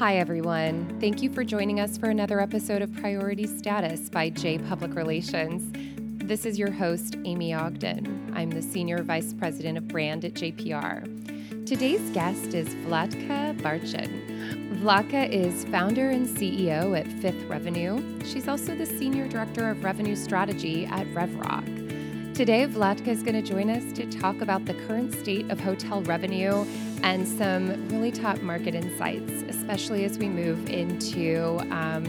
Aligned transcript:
Hi, 0.00 0.16
everyone. 0.16 0.96
Thank 0.98 1.22
you 1.22 1.28
for 1.28 1.44
joining 1.44 1.78
us 1.78 1.98
for 1.98 2.08
another 2.08 2.40
episode 2.40 2.80
of 2.80 2.90
Priority 2.90 3.46
Status 3.46 4.08
by 4.08 4.30
J 4.30 4.56
Public 4.56 4.94
Relations. 4.94 5.70
This 6.24 6.46
is 6.46 6.58
your 6.58 6.70
host, 6.70 7.16
Amy 7.26 7.52
Ogden. 7.52 8.32
I'm 8.34 8.48
the 8.48 8.62
Senior 8.62 9.02
Vice 9.02 9.34
President 9.34 9.76
of 9.76 9.88
Brand 9.88 10.24
at 10.24 10.32
JPR. 10.32 11.66
Today's 11.66 12.00
guest 12.12 12.54
is 12.54 12.70
Vlatka 12.86 13.60
Barchin. 13.60 14.80
Vlatka 14.80 15.28
is 15.28 15.66
founder 15.66 16.08
and 16.08 16.26
CEO 16.26 16.98
at 16.98 17.06
Fifth 17.20 17.44
Revenue. 17.44 18.02
She's 18.24 18.48
also 18.48 18.74
the 18.74 18.86
Senior 18.86 19.28
Director 19.28 19.68
of 19.68 19.84
Revenue 19.84 20.16
Strategy 20.16 20.86
at 20.86 21.06
RevRock. 21.08 22.34
Today, 22.34 22.66
Vlatka 22.66 23.08
is 23.08 23.22
going 23.22 23.34
to 23.34 23.42
join 23.42 23.68
us 23.68 23.92
to 23.92 24.06
talk 24.06 24.40
about 24.40 24.64
the 24.64 24.72
current 24.86 25.12
state 25.12 25.50
of 25.50 25.60
hotel 25.60 26.00
revenue 26.04 26.64
and 27.02 27.26
some 27.26 27.88
really 27.88 28.12
top 28.12 28.40
market 28.42 28.74
insights, 28.74 29.32
especially 29.48 30.04
as 30.04 30.18
we 30.18 30.28
move 30.28 30.68
into 30.68 31.58
um, 31.70 32.04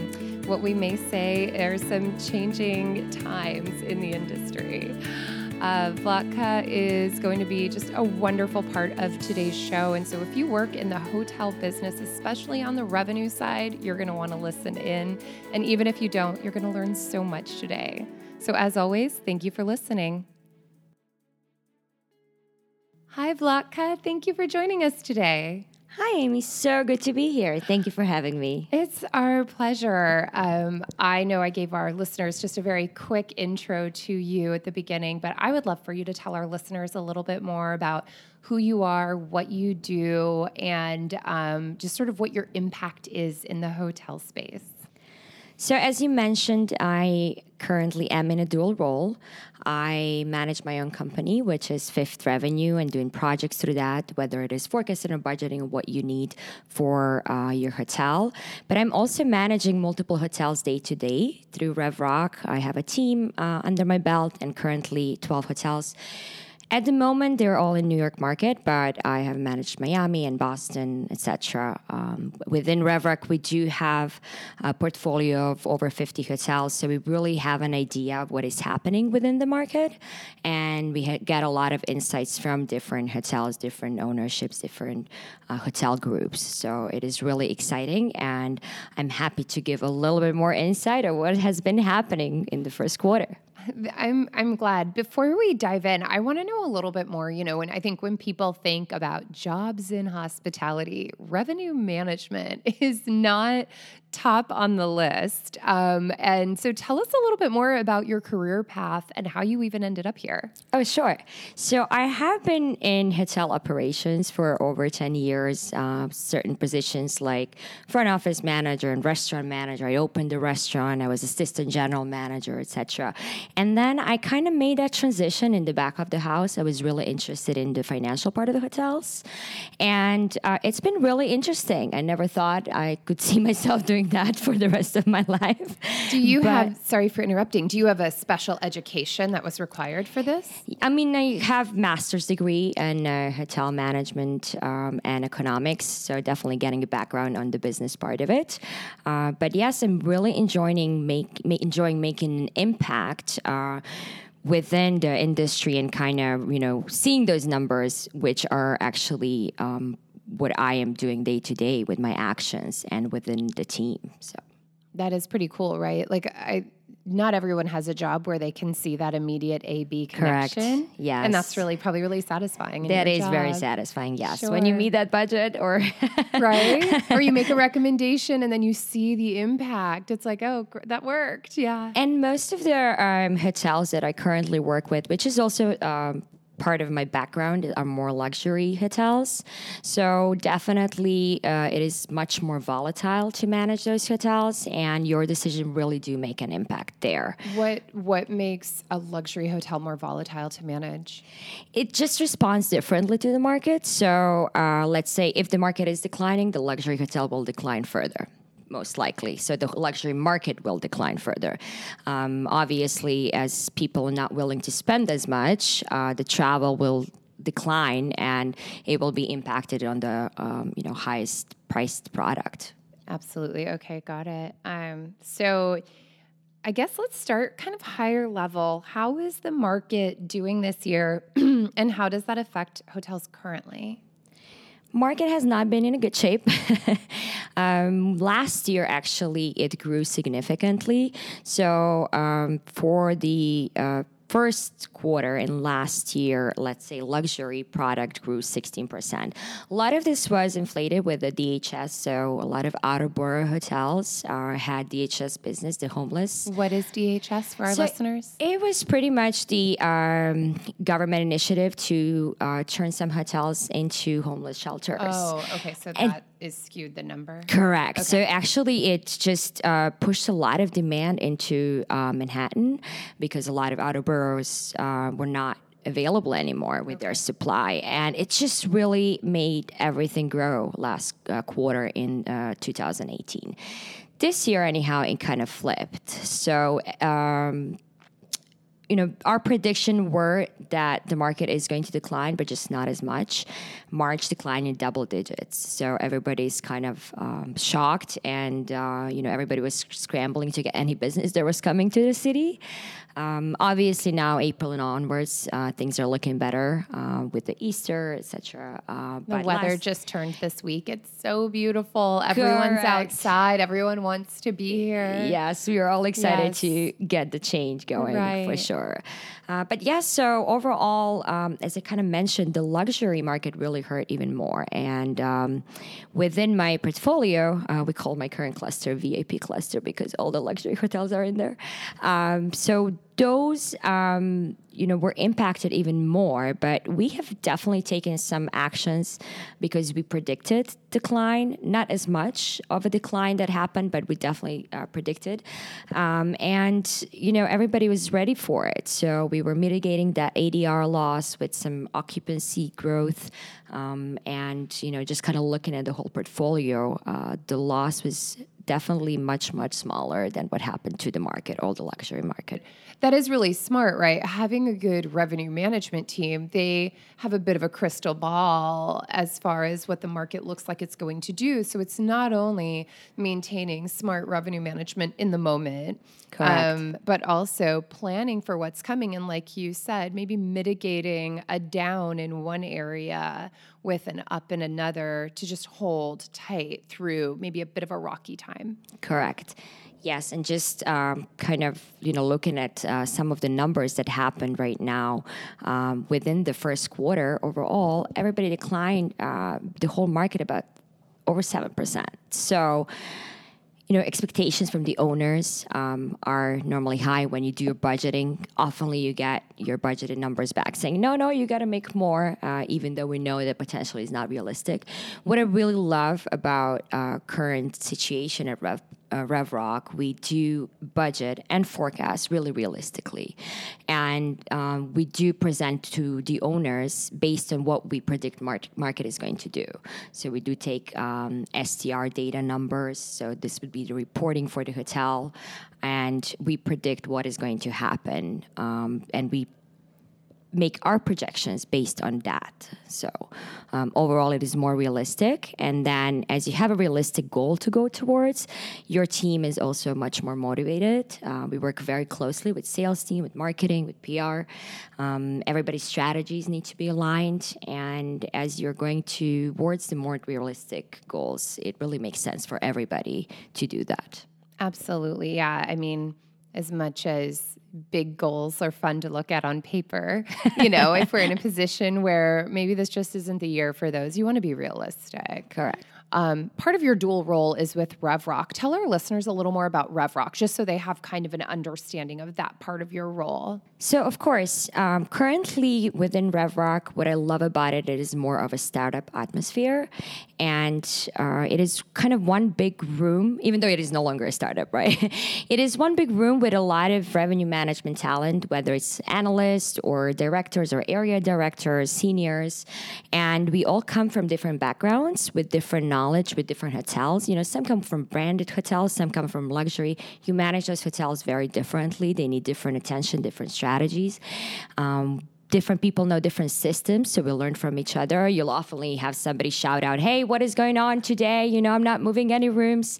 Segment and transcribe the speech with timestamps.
[0.46, 4.94] what we may say are some changing times in the industry.
[5.60, 9.92] Uh, Vlatka is going to be just a wonderful part of today's show.
[9.92, 13.94] And so, if you work in the hotel business, especially on the revenue side, you're
[13.94, 15.20] going to want to listen in.
[15.52, 18.04] And even if you don't, you're going to learn so much today.
[18.40, 20.24] So, as always, thank you for listening.
[23.14, 24.02] Hi, Vlatka.
[24.02, 25.66] Thank you for joining us today.
[25.98, 26.40] Hi, Amy.
[26.40, 27.60] So good to be here.
[27.60, 28.70] Thank you for having me.
[28.72, 30.30] It's our pleasure.
[30.32, 34.64] Um, I know I gave our listeners just a very quick intro to you at
[34.64, 37.42] the beginning, but I would love for you to tell our listeners a little bit
[37.42, 38.08] more about
[38.40, 43.44] who you are, what you do, and um, just sort of what your impact is
[43.44, 44.64] in the hotel space.
[45.62, 49.16] So, as you mentioned, I currently am in a dual role.
[49.64, 54.42] I manage my own company, which is Fifth Revenue, and doing projects through that, whether
[54.42, 56.34] it is forecasting or budgeting what you need
[56.66, 58.32] for uh, your hotel.
[58.66, 62.38] But I'm also managing multiple hotels day to day through RevRock.
[62.44, 65.94] I have a team uh, under my belt and currently 12 hotels.
[66.72, 70.38] At the moment, they're all in New York market, but I have managed Miami and
[70.38, 71.78] Boston, etc.
[71.90, 74.18] Um, within RevRock, we do have
[74.64, 78.60] a portfolio of over 50 hotels, so we really have an idea of what is
[78.60, 79.92] happening within the market,
[80.44, 85.08] and we get a lot of insights from different hotels, different ownerships, different
[85.50, 86.40] uh, hotel groups.
[86.40, 88.58] So it is really exciting, and
[88.96, 92.62] I'm happy to give a little bit more insight of what has been happening in
[92.62, 93.36] the first quarter.
[93.94, 94.94] I'm I'm glad.
[94.94, 97.30] Before we dive in, I want to know a little bit more.
[97.30, 103.02] You know, and I think when people think about jobs in hospitality, revenue management is
[103.06, 103.66] not
[104.12, 105.56] top on the list.
[105.62, 109.42] Um, and so, tell us a little bit more about your career path and how
[109.42, 110.52] you even ended up here.
[110.72, 111.16] Oh, sure.
[111.54, 115.72] So I have been in hotel operations for over ten years.
[115.72, 117.56] Uh, certain positions like
[117.88, 119.86] front office manager and restaurant manager.
[119.86, 121.02] I opened a restaurant.
[121.02, 123.14] I was assistant general manager, etc.
[123.56, 126.58] And then I kind of made that transition in the back of the house.
[126.58, 129.24] I was really interested in the financial part of the hotels.
[129.78, 131.94] And uh, it's been really interesting.
[131.94, 135.76] I never thought I could see myself doing that for the rest of my life.
[136.10, 139.60] Do you but, have, sorry for interrupting, do you have a special education that was
[139.60, 140.62] required for this?
[140.80, 145.84] I mean, I have master's degree in uh, hotel management um, and economics.
[145.84, 148.58] So definitely getting a background on the business part of it.
[149.04, 153.80] Uh, but yes, I'm really enjoying, make, ma- enjoying making an impact uh,
[154.44, 159.96] within the industry and kind of you know seeing those numbers which are actually um,
[160.36, 164.36] what i am doing day to day with my actions and within the team so.
[164.94, 166.10] That is pretty cool right?
[166.10, 166.64] Like i
[167.04, 170.82] not everyone has a job where they can see that immediate A B connection.
[170.82, 171.00] Correct.
[171.00, 171.24] Yes.
[171.24, 172.88] And that's really probably really satisfying.
[172.88, 173.32] That is job.
[173.32, 174.16] very satisfying.
[174.16, 174.40] Yes.
[174.40, 174.50] Sure.
[174.50, 175.82] When you meet that budget or
[176.38, 177.10] right.
[177.10, 180.10] Or you make a recommendation and then you see the impact.
[180.10, 181.58] It's like, oh, that worked.
[181.58, 181.92] Yeah.
[181.94, 186.22] And most of the um, hotels that I currently work with, which is also um,
[186.62, 189.42] part of my background are more luxury hotels.
[189.82, 195.74] So definitely, uh, it is much more volatile to manage those hotels, and your decision
[195.74, 197.36] really do make an impact there.
[197.56, 201.24] What what makes a luxury hotel more volatile to manage?
[201.72, 203.84] It just responds differently to the market.
[203.84, 208.28] So uh, let's say if the market is declining, the luxury hotel will decline further
[208.72, 209.36] most likely.
[209.36, 211.58] So the luxury market will decline further.
[212.06, 217.06] Um, obviously, as people are not willing to spend as much, uh, the travel will
[217.42, 222.74] decline and it will be impacted on the um, you know highest priced product.
[223.06, 223.68] Absolutely.
[223.68, 224.54] Okay, got it.
[224.64, 225.82] Um, so.
[226.64, 228.84] I guess let's start kind of higher level.
[228.86, 234.00] How is the market doing this year, and how does that affect hotels currently?
[234.92, 236.48] Market has not been in a good shape.
[237.56, 241.14] um, last year, actually, it grew significantly.
[241.42, 248.40] So um, for the uh, first quarter in last year, let's say luxury product grew
[248.40, 249.34] 16%.
[249.70, 251.90] A lot of this was inflated with the DHS.
[251.90, 256.48] So a lot of outer borough hotels uh, had DHS business, the homeless.
[256.54, 258.34] What is DHS for our so listeners?
[258.38, 264.56] It was pretty much the um, government initiative to uh, turn some hotels into homeless
[264.56, 265.00] shelters.
[265.02, 265.74] Oh, okay.
[265.74, 267.42] So that is skewed the number.
[267.48, 268.00] Correct.
[268.00, 268.04] Okay.
[268.04, 272.80] So actually, it just uh, pushed a lot of demand into uh, Manhattan
[273.20, 275.56] because a lot of outer boroughs uh, were not
[275.86, 277.06] available anymore with okay.
[277.06, 283.56] their supply and it just really made everything grow last uh, quarter in uh, 2018
[284.20, 287.76] this year anyhow it kind of flipped so um,
[288.88, 292.88] you know, our prediction were that the market is going to decline, but just not
[292.88, 293.46] as much.
[293.90, 299.30] March declined in double digits, so everybody's kind of um, shocked, and uh, you know,
[299.30, 302.60] everybody was scrambling to get any business that was coming to the city.
[303.16, 308.16] Um, obviously, now April and onwards, uh, things are looking better uh, with the Easter,
[308.18, 308.82] etc.
[308.88, 310.88] Uh, the weather just turned this week.
[310.88, 312.22] It's so beautiful.
[312.24, 312.86] Everyone's Correct.
[312.86, 313.60] outside.
[313.60, 315.26] Everyone wants to be here.
[315.28, 316.60] Yes, we are all excited yes.
[316.60, 318.46] to get the change going right.
[318.46, 318.81] for sure.
[319.48, 323.80] Uh, but yes, so overall, um, as I kind of mentioned, the luxury market really
[323.80, 324.64] hurt even more.
[324.72, 325.62] And um,
[326.14, 330.74] within my portfolio, uh, we call my current cluster VIP cluster because all the luxury
[330.84, 331.56] hotels are in there.
[332.00, 338.16] Um, so those um, you know were impacted even more but we have definitely taken
[338.16, 339.18] some actions
[339.60, 344.68] because we predicted decline not as much of a decline that happened but we definitely
[344.72, 345.42] uh, predicted.
[345.94, 348.88] Um, and you know everybody was ready for it.
[348.88, 353.30] So we were mitigating that adr loss with some occupancy growth
[353.70, 358.04] um, and you know just kind of looking at the whole portfolio uh, the loss
[358.04, 362.62] was definitely much much smaller than what happened to the market or the luxury market.
[363.00, 364.24] That is really smart right?
[364.24, 369.38] Having a good revenue management team they have a bit of a crystal ball as
[369.38, 371.64] far as what the market looks like it's going to do.
[371.64, 376.00] So it's not only maintaining smart revenue management in the moment
[376.38, 379.14] um, but also planning for what's coming.
[379.14, 383.50] And like you said maybe mitigating a down in one area
[383.82, 387.98] with an up in another to just hold tight through maybe a bit of a
[387.98, 388.78] rocky time.
[389.00, 389.56] Correct.
[390.02, 393.94] Yes, and just um, kind of you know looking at uh, some of the numbers
[393.94, 395.24] that happened right now
[395.62, 400.64] um, within the first quarter overall, everybody declined uh, the whole market about
[401.28, 402.10] over seven percent.
[402.30, 402.88] So
[403.92, 408.38] you know expectations from the owners um, are normally high when you do your budgeting.
[408.58, 412.38] Oftenly you get your budgeted numbers back saying no no you got to make more
[412.42, 414.86] uh, even though we know that potentially is not realistic.
[415.24, 418.80] What i really love about uh, current situation at rev
[419.12, 423.36] uh, RevRock, we do budget and forecast really realistically.
[423.86, 429.06] And um, we do present to the owners based on what we predict mar- market
[429.06, 429.66] is going to do.
[430.12, 432.98] So we do take um, STR data numbers.
[432.98, 435.34] So this would be the reporting for the hotel.
[435.82, 438.44] And we predict what is going to happen.
[438.56, 439.46] Um, and we
[440.52, 442.68] make our projections based on that.
[442.88, 443.10] So
[443.72, 445.54] um, overall, it is more realistic.
[445.58, 448.46] And then, as you have a realistic goal to go towards,
[448.86, 451.18] your team is also much more motivated.
[451.22, 454.42] Uh, we work very closely with sales team, with marketing, with PR.
[454.98, 457.56] Um, everybody's strategies need to be aligned.
[457.66, 463.28] And as you're going towards the more realistic goals, it really makes sense for everybody
[463.54, 464.26] to do that.
[464.60, 465.64] Absolutely, yeah.
[465.66, 466.14] I mean,
[466.54, 467.58] as much as
[467.90, 470.24] big goals are fun to look at on paper.
[470.58, 473.90] You know, if we're in a position where maybe this just isn't the year for
[473.90, 475.50] those, you want to be realistic.
[475.50, 475.84] Correct.
[476.12, 478.48] Um, part of your dual role is with RevRock.
[478.52, 481.42] Tell our listeners a little more about RevRock, just so they have kind of an
[481.42, 483.62] understanding of that part of your role.
[483.78, 488.38] So, of course, um, currently within RevRock, what I love about it, it is more
[488.38, 489.88] of a startup atmosphere,
[490.38, 494.26] and uh, it is kind of one big room, even though it is no longer
[494.26, 495.12] a startup, right?
[495.48, 499.78] it is one big room with a lot of revenue management talent, whether it's analysts
[499.82, 502.66] or directors or area directors, seniors,
[503.12, 507.28] and we all come from different backgrounds with different knowledge knowledge with different hotels.
[507.28, 509.94] You know, some come from branded hotels, some come from luxury.
[510.26, 512.12] You manage those hotels very differently.
[512.12, 514.14] They need different attention, different strategies.
[514.84, 515.08] Um,
[515.52, 518.26] different people know different systems, so we learn from each other.
[518.26, 521.46] You'll often have somebody shout out, "Hey, what is going on today?
[521.46, 522.98] You know, I'm not moving any rooms,"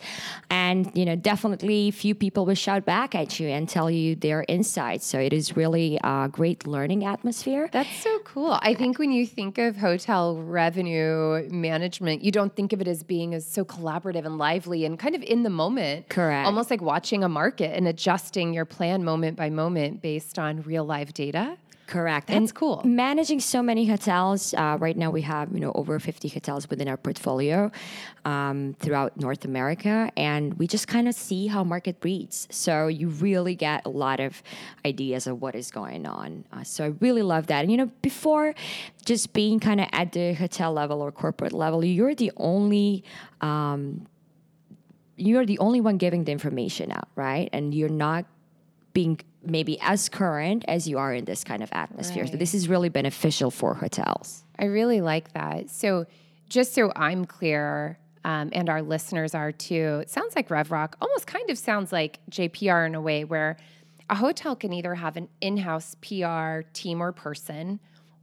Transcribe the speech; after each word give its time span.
and 0.50 0.90
you 0.94 1.04
know, 1.04 1.16
definitely 1.16 1.90
few 1.90 2.14
people 2.14 2.44
will 2.46 2.54
shout 2.54 2.84
back 2.84 3.14
at 3.14 3.40
you 3.40 3.48
and 3.48 3.68
tell 3.68 3.90
you 3.90 4.14
their 4.14 4.44
insights. 4.48 5.06
So 5.06 5.18
it 5.18 5.32
is 5.32 5.56
really 5.56 5.98
a 6.04 6.28
great 6.30 6.66
learning 6.66 7.04
atmosphere. 7.04 7.70
That's 7.72 7.96
so 8.02 8.18
cool. 8.20 8.58
I 8.60 8.74
think 8.74 8.98
when 8.98 9.10
you 9.10 9.26
think 9.26 9.56
of 9.56 9.78
hotel 9.78 10.36
revenue 10.36 11.48
management, 11.50 12.22
you 12.22 12.30
don't 12.30 12.54
think 12.54 12.74
of 12.74 12.82
it 12.82 12.86
as 12.86 13.02
being 13.02 13.32
as 13.32 13.46
so 13.46 13.64
collaborative 13.64 14.26
and 14.26 14.36
lively 14.36 14.84
and 14.84 14.98
kind 14.98 15.14
of 15.14 15.22
in 15.22 15.42
the 15.42 15.50
moment. 15.50 16.10
Correct. 16.10 16.46
Almost 16.46 16.70
like 16.70 16.82
watching 16.82 17.24
a 17.24 17.30
market 17.30 17.74
and 17.74 17.88
adjusting 17.88 18.52
your 18.52 18.66
plan 18.66 19.02
moment 19.02 19.38
by 19.38 19.48
moment 19.48 20.02
based 20.02 20.38
on 20.38 20.60
real 20.62 20.84
live 20.84 21.14
data. 21.14 21.56
Correct. 21.92 22.28
That's 22.28 22.38
and 22.38 22.54
cool. 22.54 22.80
Managing 22.84 23.38
so 23.38 23.62
many 23.62 23.84
hotels. 23.84 24.54
Uh, 24.54 24.78
right 24.80 24.96
now, 24.96 25.10
we 25.10 25.20
have 25.22 25.52
you 25.52 25.60
know 25.60 25.72
over 25.74 25.98
50 25.98 26.26
hotels 26.30 26.70
within 26.70 26.88
our 26.88 26.96
portfolio 26.96 27.70
um, 28.24 28.74
throughout 28.80 29.20
North 29.20 29.44
America, 29.44 30.10
and 30.16 30.54
we 30.54 30.66
just 30.66 30.88
kind 30.88 31.06
of 31.06 31.14
see 31.14 31.48
how 31.48 31.62
market 31.62 32.00
breeds. 32.00 32.48
So 32.50 32.86
you 32.86 33.08
really 33.08 33.54
get 33.54 33.84
a 33.84 33.90
lot 33.90 34.20
of 34.20 34.42
ideas 34.86 35.26
of 35.26 35.42
what 35.42 35.54
is 35.54 35.70
going 35.70 36.06
on. 36.06 36.46
Uh, 36.50 36.62
so 36.64 36.86
I 36.86 36.94
really 37.00 37.20
love 37.20 37.48
that. 37.48 37.60
And 37.60 37.70
you 37.70 37.76
know, 37.76 37.90
before 38.00 38.54
just 39.04 39.34
being 39.34 39.60
kind 39.60 39.78
of 39.78 39.86
at 39.92 40.12
the 40.12 40.32
hotel 40.32 40.72
level 40.72 41.02
or 41.02 41.12
corporate 41.12 41.52
level, 41.52 41.84
you're 41.84 42.14
the 42.14 42.32
only. 42.38 43.04
Um, 43.42 44.06
you're 45.16 45.44
the 45.44 45.58
only 45.58 45.82
one 45.82 45.98
giving 45.98 46.24
the 46.24 46.32
information 46.32 46.90
out, 46.90 47.06
right? 47.14 47.50
And 47.52 47.74
you're 47.74 47.90
not 47.90 48.24
being 48.92 49.20
maybe 49.44 49.80
as 49.80 50.08
current 50.08 50.64
as 50.68 50.86
you 50.86 50.98
are 50.98 51.12
in 51.12 51.24
this 51.24 51.44
kind 51.44 51.62
of 51.62 51.68
atmosphere. 51.72 52.26
So 52.26 52.36
this 52.36 52.54
is 52.54 52.68
really 52.68 52.88
beneficial 52.88 53.50
for 53.50 53.74
hotels. 53.74 54.44
I 54.58 54.66
really 54.66 55.00
like 55.00 55.32
that. 55.32 55.70
So, 55.70 56.06
just 56.48 56.74
so 56.74 56.92
I'm 56.94 57.24
clear, 57.24 57.98
um, 58.24 58.50
and 58.52 58.68
our 58.68 58.82
listeners 58.82 59.34
are 59.34 59.52
too, 59.52 60.00
it 60.02 60.10
sounds 60.10 60.36
like 60.36 60.48
RevRock 60.48 60.94
almost 61.00 61.26
kind 61.26 61.48
of 61.50 61.58
sounds 61.58 61.92
like 61.92 62.20
JPR 62.30 62.86
in 62.86 62.94
a 62.94 63.00
way 63.00 63.24
where 63.24 63.56
a 64.10 64.14
hotel 64.14 64.54
can 64.54 64.72
either 64.72 64.94
have 64.94 65.16
an 65.16 65.28
in 65.40 65.56
house 65.56 65.96
PR 66.02 66.60
team 66.72 67.02
or 67.02 67.12
person, 67.12 67.80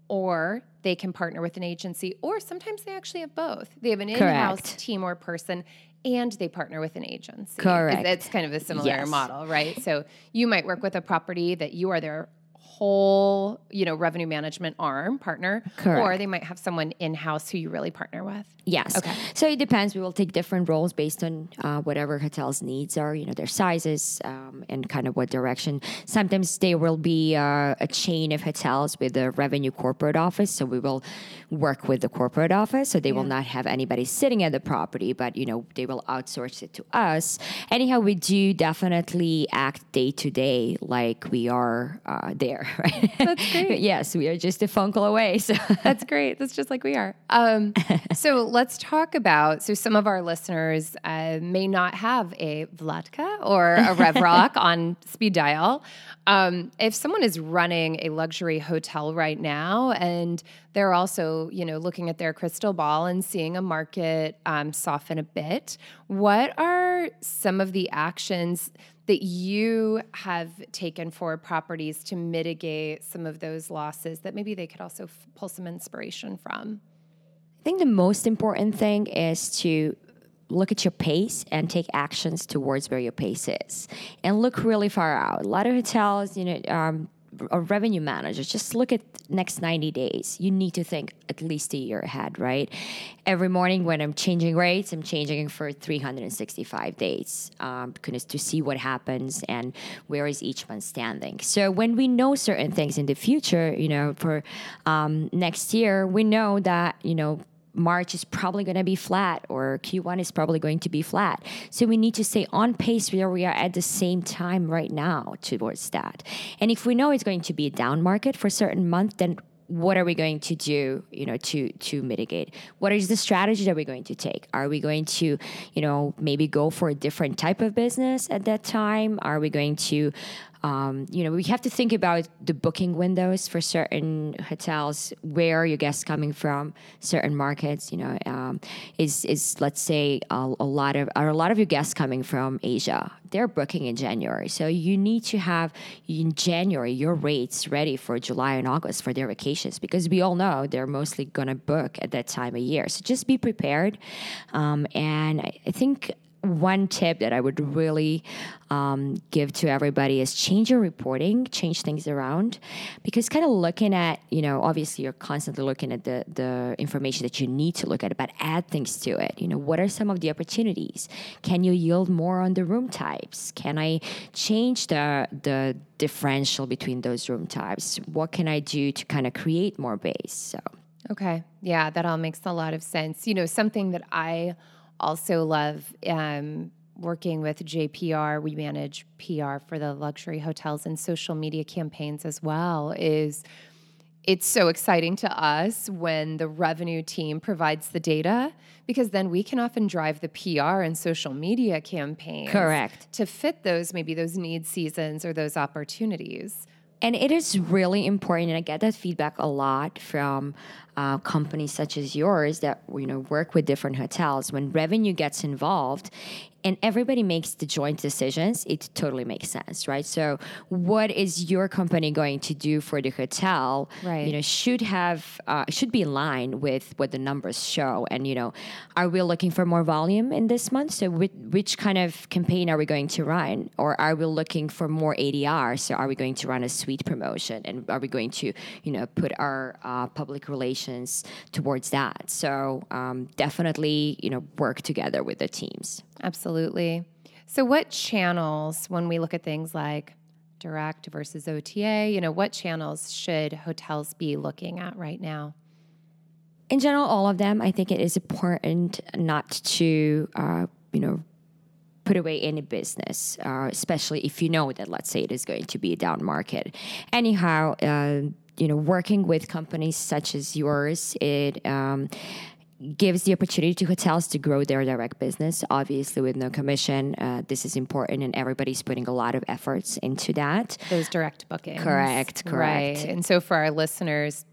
or 0.09 0.61
they 0.81 0.95
can 0.95 1.13
partner 1.13 1.41
with 1.41 1.55
an 1.57 1.63
agency, 1.63 2.15
or 2.21 2.39
sometimes 2.39 2.83
they 2.83 2.93
actually 2.93 3.21
have 3.21 3.33
both. 3.35 3.69
They 3.81 3.91
have 3.91 3.99
an 4.01 4.09
in 4.09 4.17
house 4.19 4.75
team 4.75 5.03
or 5.03 5.15
person. 5.15 5.63
And 6.05 6.31
they 6.31 6.47
partner 6.47 6.79
with 6.79 6.95
an 6.95 7.05
agency. 7.05 7.61
Correct. 7.61 8.05
It's 8.07 8.29
kind 8.29 8.45
of 8.45 8.53
a 8.53 8.61
similar 8.61 8.87
Yes. 8.87 9.09
model, 9.09 9.45
right? 9.45 9.77
So 9.83 10.05
you 10.31 10.47
might 10.47 10.65
work 10.65 10.81
with 10.81 10.95
a 10.95 11.01
property 11.01 11.55
that 11.55 11.73
you 11.73 11.89
are 11.89 11.99
their 11.99 12.29
whole, 12.79 13.59
you 13.69 13.83
know, 13.83 13.93
revenue 13.93 14.25
management 14.25 14.73
arm 14.79 15.19
partner, 15.19 15.61
or 15.85 16.17
they 16.17 16.25
might 16.25 16.45
have 16.45 16.57
someone 16.57 16.91
in 16.99 17.13
house 17.13 17.49
who 17.49 17.57
you 17.57 17.69
really 17.69 17.91
partner 17.91 18.23
with. 18.23 18.45
Yes. 18.63 18.97
Okay. 18.97 19.13
So 19.33 19.47
it 19.47 19.59
depends. 19.59 19.95
We 19.95 20.01
will 20.01 20.13
take 20.13 20.31
different 20.31 20.69
roles 20.69 20.93
based 20.93 21.23
on 21.23 21.49
uh, 21.61 21.81
whatever 21.81 22.19
hotel's 22.19 22.61
needs 22.61 22.97
are, 22.97 23.13
you 23.15 23.25
know, 23.25 23.33
their 23.33 23.47
sizes 23.47 24.21
um, 24.23 24.63
and 24.69 24.87
kind 24.87 25.07
of 25.07 25.15
what 25.17 25.29
direction. 25.29 25.81
Sometimes 26.05 26.57
there 26.59 26.77
will 26.77 26.97
be 26.97 27.35
uh, 27.35 27.75
a 27.81 27.87
chain 27.87 28.31
of 28.31 28.41
hotels 28.43 28.97
with 28.99 29.17
a 29.17 29.31
revenue 29.31 29.71
corporate 29.71 30.15
office. 30.15 30.51
So 30.51 30.65
we 30.65 30.79
will 30.79 31.03
work 31.49 31.87
with 31.89 32.01
the 32.01 32.09
corporate 32.09 32.51
office. 32.51 32.89
So 32.89 32.99
they 32.99 33.11
will 33.11 33.23
not 33.23 33.45
have 33.45 33.65
anybody 33.65 34.05
sitting 34.05 34.43
at 34.43 34.51
the 34.51 34.59
property, 34.59 35.11
but, 35.13 35.35
you 35.35 35.45
know, 35.45 35.65
they 35.75 35.85
will 35.85 36.03
outsource 36.07 36.61
it 36.61 36.71
to 36.73 36.85
us. 36.93 37.39
Anyhow, 37.71 37.99
we 37.99 38.15
do 38.15 38.53
definitely 38.53 39.47
act 39.51 39.91
day 39.91 40.11
to 40.11 40.29
day 40.29 40.77
like 40.79 41.25
we 41.31 41.49
are 41.49 41.99
uh, 42.05 42.33
there, 42.35 42.67
right? 42.77 43.11
That's 43.17 43.51
great. 43.51 43.79
yes, 43.79 44.15
we 44.15 44.27
are 44.27 44.37
just 44.37 44.61
a 44.61 44.67
phone 44.67 44.91
call 44.91 45.05
away. 45.05 45.37
So. 45.37 45.55
That's 45.83 46.03
great. 46.03 46.37
That's 46.39 46.55
just 46.55 46.69
like 46.69 46.83
we 46.83 46.95
are. 46.95 47.15
Um, 47.29 47.73
so 48.13 48.43
let's 48.43 48.77
talk 48.77 49.15
about. 49.15 49.63
So 49.63 49.73
some 49.73 49.95
of 49.95 50.07
our 50.07 50.21
listeners 50.21 50.95
uh, 51.03 51.39
may 51.41 51.67
not 51.67 51.95
have 51.95 52.33
a 52.33 52.65
Vlatka 52.75 53.39
or 53.41 53.75
a 53.75 53.95
RevRock 53.95 54.51
on 54.55 54.97
speed 55.05 55.33
dial. 55.33 55.83
Um, 56.27 56.71
if 56.79 56.93
someone 56.93 57.23
is 57.23 57.39
running 57.39 58.05
a 58.05 58.09
luxury 58.09 58.59
hotel 58.59 59.13
right 59.13 59.39
now 59.39 59.91
and 59.91 60.43
they're 60.73 60.93
also, 60.93 61.49
you 61.51 61.65
know, 61.65 61.77
looking 61.77 62.09
at 62.09 62.19
their 62.19 62.33
crystal 62.33 62.73
ball 62.73 63.07
and 63.07 63.25
seeing 63.25 63.57
a 63.57 63.61
market 63.61 64.37
um, 64.45 64.71
soften 64.71 65.17
a 65.17 65.23
bit, 65.23 65.77
what 66.07 66.57
are 66.59 67.09
some 67.21 67.59
of 67.59 67.71
the 67.71 67.89
actions? 67.89 68.71
That 69.09 69.23
you 69.23 70.03
have 70.13 70.51
taken 70.71 71.09
for 71.09 71.35
properties 71.35 72.03
to 72.03 72.15
mitigate 72.15 73.03
some 73.03 73.25
of 73.25 73.39
those 73.39 73.71
losses 73.71 74.19
that 74.19 74.35
maybe 74.35 74.53
they 74.53 74.67
could 74.67 74.81
also 74.81 75.05
f- 75.05 75.27
pull 75.33 75.49
some 75.49 75.65
inspiration 75.65 76.37
from? 76.37 76.79
I 77.59 77.63
think 77.63 77.79
the 77.79 77.87
most 77.87 78.27
important 78.27 78.75
thing 78.75 79.07
is 79.07 79.57
to 79.61 79.95
look 80.49 80.71
at 80.71 80.85
your 80.85 80.91
pace 80.91 81.43
and 81.51 81.71
take 81.71 81.87
actions 81.91 82.45
towards 82.45 82.91
where 82.91 82.99
your 82.99 83.11
pace 83.11 83.49
is 83.65 83.87
and 84.23 84.43
look 84.43 84.63
really 84.63 84.89
far 84.89 85.17
out. 85.17 85.43
A 85.43 85.47
lot 85.47 85.65
of 85.65 85.73
hotels, 85.73 86.37
you 86.37 86.45
know, 86.45 86.61
um, 86.67 87.09
or 87.51 87.61
revenue 87.61 88.01
managers 88.01 88.47
just 88.47 88.75
look 88.75 88.91
at 88.91 89.01
next 89.29 89.61
90 89.61 89.91
days. 89.91 90.37
You 90.39 90.51
need 90.51 90.73
to 90.75 90.83
think 90.83 91.13
at 91.29 91.41
least 91.41 91.73
a 91.73 91.77
year 91.77 91.99
ahead 91.99 92.39
right? 92.39 92.71
Every 93.25 93.49
morning 93.49 93.83
when 93.83 94.01
i'm 94.01 94.13
changing 94.13 94.55
rates 94.55 94.91
i'm 94.93 95.03
changing 95.03 95.49
for 95.49 95.71
365 95.71 96.97
days 96.97 97.51
um, 97.59 97.93
to 97.93 98.39
see 98.39 98.61
what 98.61 98.77
happens 98.77 99.43
and 99.47 99.75
where 100.07 100.25
is 100.27 100.41
each 100.41 100.67
month 100.67 100.83
standing. 100.83 101.39
So 101.39 101.71
when 101.71 101.95
we 101.95 102.07
know 102.07 102.35
certain 102.35 102.71
things 102.71 102.97
in 102.97 103.05
the 103.05 103.15
future 103.15 103.73
you 103.73 103.89
know 103.89 104.15
for 104.17 104.43
um, 104.85 105.29
next 105.31 105.73
year 105.73 106.07
we 106.07 106.23
know 106.23 106.59
that 106.59 106.95
you 107.03 107.15
know 107.15 107.39
March 107.79 108.13
is 108.13 108.23
probably 108.23 108.63
going 108.63 108.77
to 108.77 108.83
be 108.83 108.95
flat 108.95 109.45
or 109.49 109.79
Q1 109.83 110.19
is 110.19 110.31
probably 110.31 110.59
going 110.59 110.79
to 110.79 110.89
be 110.89 111.01
flat. 111.01 111.43
So 111.69 111.85
we 111.85 111.97
need 111.97 112.15
to 112.15 112.23
stay 112.23 112.45
on 112.51 112.73
pace 112.73 113.11
where 113.11 113.29
we 113.29 113.45
are 113.45 113.53
at 113.53 113.73
the 113.73 113.81
same 113.81 114.21
time 114.21 114.69
right 114.69 114.91
now 114.91 115.35
towards 115.41 115.89
that. 115.91 116.23
And 116.59 116.69
if 116.69 116.85
we 116.85 116.95
know 116.95 117.11
it's 117.11 117.23
going 117.23 117.41
to 117.41 117.53
be 117.53 117.67
a 117.67 117.71
down 117.71 118.01
market 118.01 118.35
for 118.35 118.47
a 118.47 118.51
certain 118.51 118.89
month, 118.89 119.17
then 119.17 119.39
what 119.69 119.97
are 119.97 120.03
we 120.03 120.15
going 120.15 120.39
to 120.39 120.55
do 120.55 121.03
you 121.11 121.27
know 121.27 121.37
to 121.37 121.71
to 121.73 122.01
mitigate 122.01 122.55
what 122.79 122.91
is 122.91 123.07
the 123.07 123.15
strategy 123.15 123.65
that 123.65 123.75
we're 123.75 123.85
going 123.85 124.03
to 124.03 124.15
take 124.15 124.47
are 124.51 124.67
we 124.67 124.79
going 124.79 125.05
to 125.05 125.37
you 125.73 125.81
know 125.81 126.11
maybe 126.17 126.47
go 126.47 126.71
for 126.71 126.89
a 126.89 126.95
different 126.95 127.37
type 127.37 127.61
of 127.61 127.75
business 127.75 128.27
at 128.31 128.45
that 128.45 128.63
time 128.63 129.19
are 129.21 129.39
we 129.39 129.47
going 129.47 129.75
to 129.75 130.11
um, 130.63 131.05
you 131.09 131.23
know 131.23 131.31
we 131.31 131.43
have 131.43 131.61
to 131.61 131.69
think 131.69 131.93
about 131.93 132.27
the 132.41 132.53
booking 132.53 132.95
windows 132.95 133.47
for 133.47 133.61
certain 133.61 134.35
hotels 134.47 135.13
where 135.21 135.61
are 135.61 135.65
your 135.65 135.77
guests 135.77 136.03
coming 136.03 136.33
from 136.33 136.73
certain 136.99 137.35
markets 137.35 137.91
you 137.91 137.97
know 137.97 138.17
um, 138.25 138.59
is 138.97 139.25
is 139.25 139.59
let's 139.61 139.81
say 139.81 140.19
a, 140.29 140.53
a 140.59 140.65
lot 140.65 140.95
of 140.95 141.09
are 141.15 141.29
a 141.29 141.33
lot 141.33 141.51
of 141.51 141.57
your 141.57 141.65
guests 141.65 141.93
coming 141.93 142.23
from 142.23 142.59
asia? 142.63 143.11
They're 143.31 143.47
booking 143.47 143.85
in 143.85 143.95
january. 143.95 144.49
So 144.49 144.65
you 144.67 144.97
need 144.97 145.23
to 145.25 145.37
have 145.37 145.71
in 146.07 146.33
january 146.33 146.91
your 146.91 147.15
rates 147.15 147.67
ready 147.67 147.95
for 147.95 148.19
july 148.19 148.55
and 148.55 148.67
august 148.67 149.03
for 149.03 149.13
their 149.13 149.27
vacations 149.27 149.79
because 149.79 150.09
we 150.09 150.21
all 150.21 150.35
know 150.35 150.67
they're 150.67 150.87
mostly 150.87 151.25
going 151.25 151.47
to 151.47 151.55
book 151.55 151.97
at 152.01 152.11
that 152.11 152.27
time 152.27 152.55
of 152.55 152.61
year. 152.61 152.87
So 152.89 153.01
just 153.03 153.27
be 153.27 153.37
prepared. 153.37 153.97
Um, 154.53 154.87
and 154.95 155.41
I, 155.41 155.59
I 155.65 155.71
think 155.71 156.11
one 156.41 156.87
tip 156.87 157.19
that 157.19 157.33
I 157.33 157.41
would 157.41 157.75
really 157.75 158.23
um, 158.69 159.21
give 159.31 159.51
to 159.53 159.67
everybody 159.67 160.21
is 160.21 160.33
change 160.33 160.69
your 160.69 160.79
reporting, 160.79 161.45
change 161.47 161.81
things 161.81 162.07
around, 162.07 162.59
because 163.03 163.27
kind 163.27 163.43
of 163.43 163.51
looking 163.51 163.93
at 163.93 164.19
you 164.29 164.41
know 164.41 164.61
obviously 164.61 165.03
you're 165.03 165.13
constantly 165.13 165.63
looking 165.63 165.91
at 165.91 166.03
the 166.03 166.23
the 166.31 166.75
information 166.77 167.23
that 167.23 167.39
you 167.39 167.47
need 167.47 167.75
to 167.75 167.87
look 167.87 168.03
at, 168.03 168.15
but 168.17 168.31
add 168.39 168.67
things 168.67 168.97
to 168.97 169.11
it. 169.11 169.33
You 169.37 169.47
know 169.47 169.57
what 169.57 169.79
are 169.79 169.89
some 169.89 170.09
of 170.09 170.19
the 170.21 170.29
opportunities? 170.29 171.09
Can 171.41 171.63
you 171.63 171.71
yield 171.71 172.09
more 172.09 172.41
on 172.41 172.53
the 172.53 172.63
room 172.63 172.89
types? 172.89 173.51
Can 173.51 173.77
I 173.77 173.99
change 174.33 174.87
the 174.87 175.27
the 175.43 175.75
differential 175.97 176.67
between 176.67 177.01
those 177.01 177.29
room 177.29 177.47
types? 177.47 177.97
What 178.05 178.31
can 178.31 178.47
I 178.47 178.59
do 178.59 178.91
to 178.91 179.05
kind 179.05 179.27
of 179.27 179.33
create 179.33 179.77
more 179.77 179.97
base? 179.97 180.33
So. 180.33 180.59
Okay. 181.11 181.43
Yeah, 181.61 181.89
that 181.89 182.05
all 182.05 182.17
makes 182.17 182.41
a 182.45 182.53
lot 182.53 182.73
of 182.73 182.83
sense. 182.83 183.25
You 183.25 183.33
know, 183.33 183.45
something 183.45 183.91
that 183.91 184.03
I 184.11 184.55
also 184.99 185.43
love 185.43 185.93
um, 186.05 186.71
working 186.95 187.41
with 187.41 187.63
JPR, 187.63 188.41
we 188.41 188.55
manage 188.55 189.05
PR 189.17 189.57
for 189.65 189.79
the 189.79 189.93
luxury 189.93 190.39
hotels 190.39 190.85
and 190.85 190.99
social 190.99 191.35
media 191.35 191.63
campaigns 191.63 192.25
as 192.25 192.43
well, 192.43 192.93
is 192.97 193.43
it's 194.23 194.45
so 194.45 194.67
exciting 194.67 195.15
to 195.15 195.43
us 195.43 195.89
when 195.89 196.37
the 196.37 196.47
revenue 196.47 197.01
team 197.01 197.39
provides 197.39 197.89
the 197.89 197.99
data 197.99 198.51
because 198.85 199.11
then 199.11 199.29
we 199.29 199.43
can 199.43 199.59
often 199.59 199.87
drive 199.87 200.19
the 200.19 200.29
PR 200.29 200.81
and 200.81 200.97
social 200.97 201.33
media 201.33 201.79
campaigns 201.79 202.51
Correct. 202.51 203.11
to 203.13 203.25
fit 203.25 203.63
those 203.63 203.93
maybe 203.93 204.13
those 204.13 204.37
need 204.37 204.65
seasons 204.65 205.23
or 205.23 205.33
those 205.33 205.55
opportunities. 205.55 206.67
And 207.01 207.15
it 207.15 207.31
is 207.31 207.57
really 207.57 208.05
important, 208.05 208.49
and 208.49 208.57
I 208.57 208.61
get 208.61 208.81
that 208.81 208.93
feedback 208.93 209.35
a 209.39 209.47
lot 209.47 209.99
from 209.99 210.53
uh, 210.99 211.17
companies 211.19 211.71
such 211.71 211.97
as 211.97 212.13
yours 212.13 212.59
that 212.59 212.83
you 212.93 213.07
know 213.07 213.19
work 213.35 213.55
with 213.55 213.65
different 213.65 213.95
hotels. 213.95 214.51
When 214.51 214.69
revenue 214.71 215.13
gets 215.13 215.45
involved, 215.45 216.11
and 216.63 216.77
everybody 216.83 217.23
makes 217.23 217.53
the 217.53 217.65
joint 217.65 217.99
decisions, 218.01 218.65
it 218.65 218.89
totally 218.93 219.23
makes 219.23 219.49
sense, 219.49 219.87
right? 219.87 220.05
So, 220.05 220.39
what 220.67 221.09
is 221.11 221.49
your 221.49 221.69
company 221.69 222.11
going 222.11 222.39
to 222.41 222.53
do 222.53 222.81
for 222.81 223.01
the 223.01 223.11
hotel? 223.11 223.89
Right. 224.03 224.27
You 224.27 224.33
know, 224.33 224.41
should 224.41 224.81
have 224.81 225.39
uh, 225.47 225.65
should 225.69 225.91
be 225.91 226.01
in 226.01 226.13
line 226.13 226.59
with 226.59 226.93
what 226.97 227.11
the 227.11 227.19
numbers 227.19 227.63
show. 227.63 228.05
And 228.11 228.27
you 228.27 228.35
know, 228.35 228.53
are 228.97 229.07
we 229.07 229.21
looking 229.21 229.51
for 229.51 229.65
more 229.65 229.83
volume 229.83 230.33
in 230.33 230.47
this 230.47 230.71
month? 230.71 230.91
So, 230.91 231.09
which, 231.09 231.31
which 231.57 231.77
kind 231.77 231.97
of 231.97 232.29
campaign 232.29 232.69
are 232.69 232.77
we 232.77 232.85
going 232.85 233.07
to 233.09 233.23
run, 233.23 233.69
or 233.77 233.99
are 233.99 234.15
we 234.15 234.25
looking 234.25 234.67
for 234.69 234.87
more 234.87 235.15
ADR? 235.15 235.79
So, 235.79 235.95
are 235.95 236.07
we 236.07 236.15
going 236.15 236.35
to 236.35 236.47
run 236.47 236.63
a 236.63 236.69
suite 236.69 237.05
promotion, 237.05 237.61
and 237.65 237.89
are 237.89 237.99
we 237.99 238.07
going 238.07 238.31
to 238.41 238.53
you 238.83 238.91
know 238.91 239.05
put 239.05 239.31
our 239.39 239.77
uh, 239.83 240.07
public 240.07 240.49
relations 240.49 240.88
towards 241.51 241.89
that? 241.91 242.29
So, 242.29 242.83
um, 242.91 243.27
definitely 243.35 244.17
you 244.21 244.29
know 244.29 244.43
work 244.57 244.81
together 244.81 245.23
with 245.23 245.39
the 245.39 245.47
teams. 245.47 246.03
Absolutely. 246.21 247.05
So, 247.45 247.65
what 247.65 247.89
channels, 247.89 248.85
when 248.89 249.07
we 249.07 249.17
look 249.19 249.33
at 249.33 249.43
things 249.43 249.73
like 249.73 250.13
direct 250.59 251.07
versus 251.07 251.47
OTA? 251.47 252.09
You 252.11 252.21
know, 252.21 252.31
what 252.31 252.51
channels 252.51 253.11
should 253.11 253.53
hotels 253.53 254.13
be 254.13 254.37
looking 254.37 254.79
at 254.79 254.95
right 254.95 255.19
now? 255.19 255.55
In 256.69 256.79
general, 256.79 257.05
all 257.05 257.27
of 257.27 257.37
them. 257.39 257.61
I 257.61 257.71
think 257.71 257.91
it 257.91 257.99
is 257.99 258.15
important 258.15 258.99
not 259.15 259.49
to, 259.49 260.29
uh, 260.35 260.67
you 260.93 260.99
know, 260.99 261.23
put 262.03 262.17
away 262.17 262.39
any 262.41 262.61
business, 262.61 263.37
uh, 263.43 263.69
especially 263.71 264.19
if 264.21 264.41
you 264.41 264.49
know 264.49 264.71
that, 264.71 264.87
let's 264.87 265.09
say, 265.09 265.21
it 265.21 265.31
is 265.31 265.45
going 265.45 265.63
to 265.63 265.77
be 265.79 265.93
a 265.93 265.95
down 265.95 266.23
market. 266.23 266.75
Anyhow, 267.11 267.73
uh, 267.81 268.21
you 268.59 268.67
know, 268.67 268.75
working 268.75 269.25
with 269.25 269.47
companies 269.47 269.95
such 269.95 270.35
as 270.35 270.55
yours, 270.55 271.15
it 271.21 271.65
um, 271.65 272.09
gives 272.97 273.23
the 273.23 273.33
opportunity 273.33 273.73
to 273.73 273.85
hotels 273.85 274.27
to 274.27 274.37
grow 274.37 274.63
their 274.63 274.83
direct 274.85 275.19
business, 275.19 275.63
obviously 275.69 276.21
with 276.21 276.35
no 276.35 276.49
commission. 276.49 277.15
Uh, 277.15 277.41
this 277.47 277.65
is 277.65 277.75
important, 277.75 278.23
and 278.23 278.35
everybody's 278.35 278.81
putting 278.81 279.07
a 279.07 279.13
lot 279.13 279.35
of 279.35 279.43
efforts 279.47 279.97
into 279.97 280.33
that. 280.33 280.77
Those 280.89 281.09
direct 281.09 281.47
bookings. 281.49 281.81
Correct, 281.81 282.45
correct. 282.45 282.99
Right. 282.99 283.09
And 283.09 283.25
so 283.25 283.39
for 283.39 283.57
our 283.57 283.71
listeners, 283.71 284.45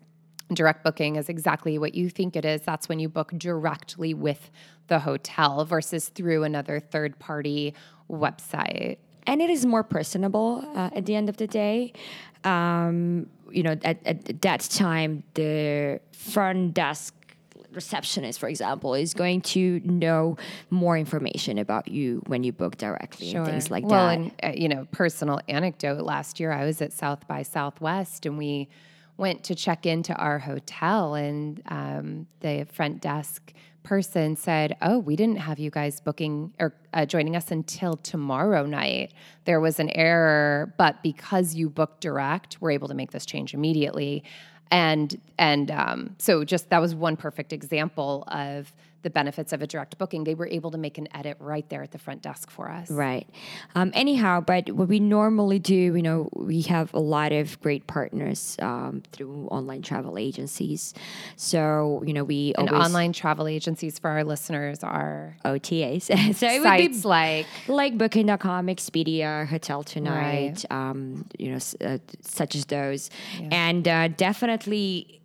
direct 0.52 0.84
booking 0.84 1.16
is 1.16 1.28
exactly 1.28 1.78
what 1.78 1.94
you 1.94 2.08
think 2.08 2.36
it 2.36 2.44
is. 2.44 2.62
That's 2.62 2.88
when 2.88 2.98
you 2.98 3.08
book 3.08 3.32
directly 3.36 4.14
with 4.14 4.50
the 4.88 5.00
hotel 5.00 5.64
versus 5.64 6.08
through 6.08 6.44
another 6.44 6.78
third 6.80 7.18
party 7.18 7.74
website. 8.08 8.98
And 9.26 9.42
it 9.42 9.50
is 9.50 9.66
more 9.66 9.82
personable 9.82 10.64
uh, 10.74 10.90
at 10.94 11.06
the 11.06 11.14
end 11.14 11.28
of 11.28 11.36
the 11.36 11.46
day. 11.46 11.92
Um, 12.44 13.28
you 13.50 13.62
know, 13.62 13.76
at, 13.82 13.98
at 14.06 14.42
that 14.42 14.60
time, 14.60 15.22
the 15.34 16.00
front 16.12 16.74
desk 16.74 17.14
receptionist, 17.72 18.40
for 18.40 18.48
example, 18.48 18.94
is 18.94 19.14
going 19.14 19.42
to 19.42 19.80
know 19.84 20.36
more 20.70 20.96
information 20.96 21.58
about 21.58 21.88
you 21.88 22.22
when 22.26 22.42
you 22.42 22.52
book 22.52 22.76
directly 22.78 23.30
Sure. 23.30 23.42
and 23.42 23.50
things 23.50 23.70
like 23.70 23.84
well, 23.84 24.06
that. 24.08 24.18
and 24.18 24.32
uh, 24.42 24.52
you 24.56 24.68
know, 24.68 24.86
personal 24.90 25.40
anecdote. 25.48 26.02
Last 26.02 26.40
year, 26.40 26.52
I 26.52 26.64
was 26.64 26.80
at 26.80 26.92
South 26.92 27.28
by 27.28 27.42
Southwest, 27.42 28.26
and 28.26 28.38
we 28.38 28.68
went 29.16 29.44
to 29.44 29.54
check 29.54 29.86
into 29.86 30.14
our 30.14 30.38
hotel, 30.38 31.14
and 31.14 31.62
um, 31.68 32.26
the 32.40 32.66
front 32.72 33.00
desk 33.00 33.52
person 33.86 34.34
said, 34.34 34.76
"Oh, 34.82 34.98
we 34.98 35.14
didn't 35.14 35.38
have 35.38 35.60
you 35.60 35.70
guys 35.70 36.00
booking 36.00 36.52
or 36.58 36.74
uh, 36.92 37.06
joining 37.06 37.36
us 37.36 37.52
until 37.52 37.94
tomorrow 37.94 38.66
night. 38.66 39.12
There 39.44 39.60
was 39.60 39.78
an 39.78 39.90
error, 39.90 40.74
but 40.76 41.02
because 41.04 41.54
you 41.54 41.70
booked 41.70 42.00
direct, 42.00 42.58
we're 42.60 42.72
able 42.72 42.88
to 42.88 42.94
make 42.94 43.12
this 43.12 43.24
change 43.24 43.54
immediately." 43.54 44.24
And 44.72 45.20
and 45.38 45.70
um, 45.70 46.16
so 46.18 46.44
just 46.44 46.70
that 46.70 46.80
was 46.80 46.94
one 46.94 47.16
perfect 47.16 47.52
example 47.52 48.24
of 48.26 48.72
the 49.06 49.10
benefits 49.10 49.52
of 49.52 49.62
a 49.62 49.68
direct 49.68 49.98
booking. 49.98 50.24
They 50.24 50.34
were 50.34 50.48
able 50.48 50.72
to 50.72 50.78
make 50.78 50.98
an 50.98 51.06
edit 51.14 51.36
right 51.38 51.66
there 51.68 51.80
at 51.84 51.92
the 51.92 51.98
front 51.98 52.22
desk 52.22 52.50
for 52.50 52.68
us. 52.68 52.90
Right. 52.90 53.24
Um, 53.76 53.92
anyhow, 53.94 54.40
but 54.40 54.68
what 54.72 54.88
we 54.88 54.98
normally 54.98 55.60
do, 55.60 55.74
you 55.74 56.02
know, 56.02 56.28
we 56.34 56.62
have 56.62 56.92
a 56.92 56.98
lot 56.98 57.30
of 57.30 57.60
great 57.60 57.86
partners 57.86 58.56
um, 58.60 59.04
through 59.12 59.46
online 59.52 59.82
travel 59.82 60.18
agencies. 60.18 60.92
So, 61.36 62.02
you 62.04 62.12
know, 62.14 62.24
we 62.24 62.52
And 62.58 62.68
always 62.68 62.84
online 62.84 63.12
travel 63.12 63.46
agencies 63.46 63.96
for 64.00 64.10
our 64.10 64.24
listeners 64.24 64.82
are 64.82 65.36
OTAs. 65.44 66.02
so 66.34 66.46
it 66.48 66.60
would 66.64 66.92
be 66.92 67.08
like 67.08 67.46
like 67.68 67.96
Booking.com, 67.96 68.66
Expedia, 68.66 69.46
Hotel 69.46 69.84
Tonight, 69.84 70.64
um, 70.70 71.26
you 71.38 71.52
know, 71.52 71.58
uh, 71.80 71.98
such 72.22 72.56
as 72.56 72.64
those, 72.64 73.08
and 73.52 73.86
uh, 73.86 74.08
definitely. 74.08 75.20